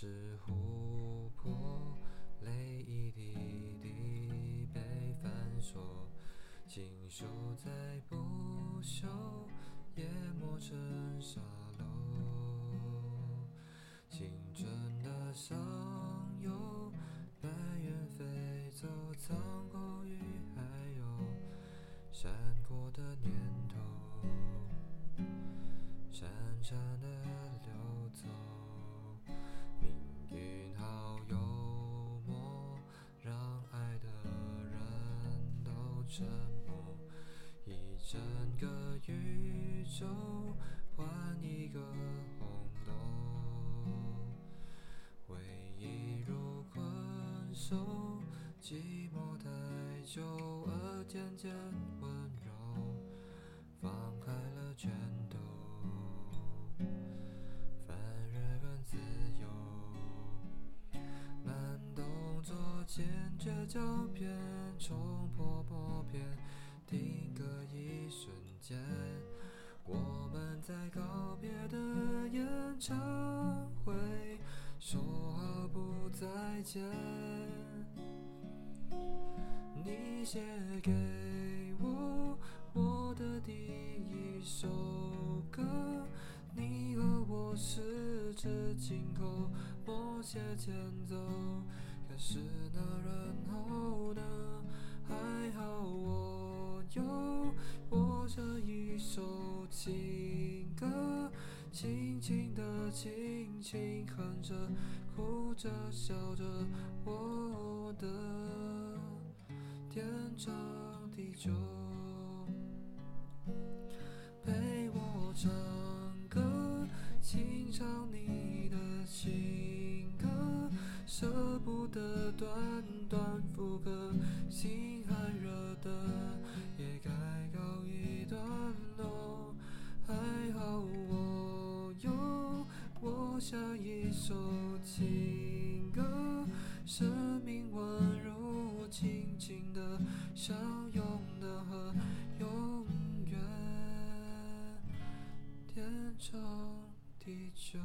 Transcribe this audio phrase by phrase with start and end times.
[0.00, 1.98] 是琥珀，
[2.42, 3.34] 泪一滴
[3.82, 4.80] 滴被
[5.20, 5.28] 反
[5.60, 6.08] 锁，
[6.68, 7.26] 锦绣
[7.56, 7.68] 再
[8.08, 8.14] 不
[8.80, 9.08] 朽，
[9.96, 10.06] 淹
[10.38, 11.40] 没成沙
[11.80, 11.84] 漏。
[14.08, 14.70] 青春
[15.02, 15.58] 的上
[16.40, 16.92] 游，
[17.40, 17.48] 白
[17.80, 18.86] 云飞走，
[19.16, 19.36] 苍
[19.68, 20.20] 狗与
[20.54, 20.62] 海
[21.00, 21.02] 鸥，
[22.12, 22.32] 闪
[22.68, 23.34] 过的念
[23.68, 23.76] 头，
[26.12, 26.22] 潺
[26.62, 26.70] 潺
[27.00, 27.08] 的
[27.64, 28.57] 流走。
[36.08, 36.26] 沉
[36.66, 36.98] 默。
[37.66, 38.18] 一整
[38.58, 38.66] 个
[39.06, 40.06] 宇宙
[40.96, 41.06] 换
[41.42, 41.78] 一个
[42.38, 42.48] 红
[42.86, 42.92] 豆，
[45.26, 45.36] 回
[45.78, 46.82] 忆如困
[47.54, 48.20] 兽，
[48.60, 49.50] 寂寞太
[50.02, 50.22] 久
[50.66, 51.54] 而渐渐
[52.00, 52.27] 温
[62.98, 63.06] 作坚
[63.38, 63.80] 决胶
[64.12, 64.28] 片，
[64.76, 66.20] 冲破默片，
[66.84, 68.28] 定格一瞬
[68.60, 68.76] 间。
[69.84, 71.78] 我们在告别的
[72.28, 72.44] 演
[72.80, 72.98] 唱
[73.84, 73.94] 会，
[74.80, 76.26] 说好不再
[76.62, 76.82] 见。
[79.76, 80.40] 你写
[80.82, 80.90] 给
[81.80, 82.36] 我
[82.72, 84.66] 我的第一首
[85.52, 85.62] 歌，
[86.52, 89.48] 你和我十指紧扣，
[89.86, 90.74] 默写前
[91.06, 91.14] 奏。
[92.10, 92.38] 可是
[92.72, 92.80] 那
[97.90, 101.30] 我这一首情歌，
[101.72, 104.54] 轻轻地，轻轻哼着，
[105.16, 106.44] 哭着笑着，
[107.04, 108.06] 我的
[109.88, 110.04] 天
[110.36, 110.52] 长
[111.10, 111.50] 地久。
[114.44, 115.50] 陪我唱
[116.28, 116.86] 歌，
[117.20, 120.28] 清唱你的情歌，
[121.06, 122.48] 舍不得短
[123.08, 124.14] 短副歌，
[124.48, 126.37] 心还热的
[133.40, 134.34] 下一首
[134.82, 136.44] 情歌，
[136.84, 137.80] 生命宛
[138.24, 140.00] 如轻轻的
[140.34, 140.56] 相
[140.92, 141.04] 拥
[141.40, 141.94] 的河，
[142.40, 142.84] 永
[143.24, 143.38] 远
[145.68, 145.86] 天
[146.18, 146.36] 长
[147.16, 147.78] 地久。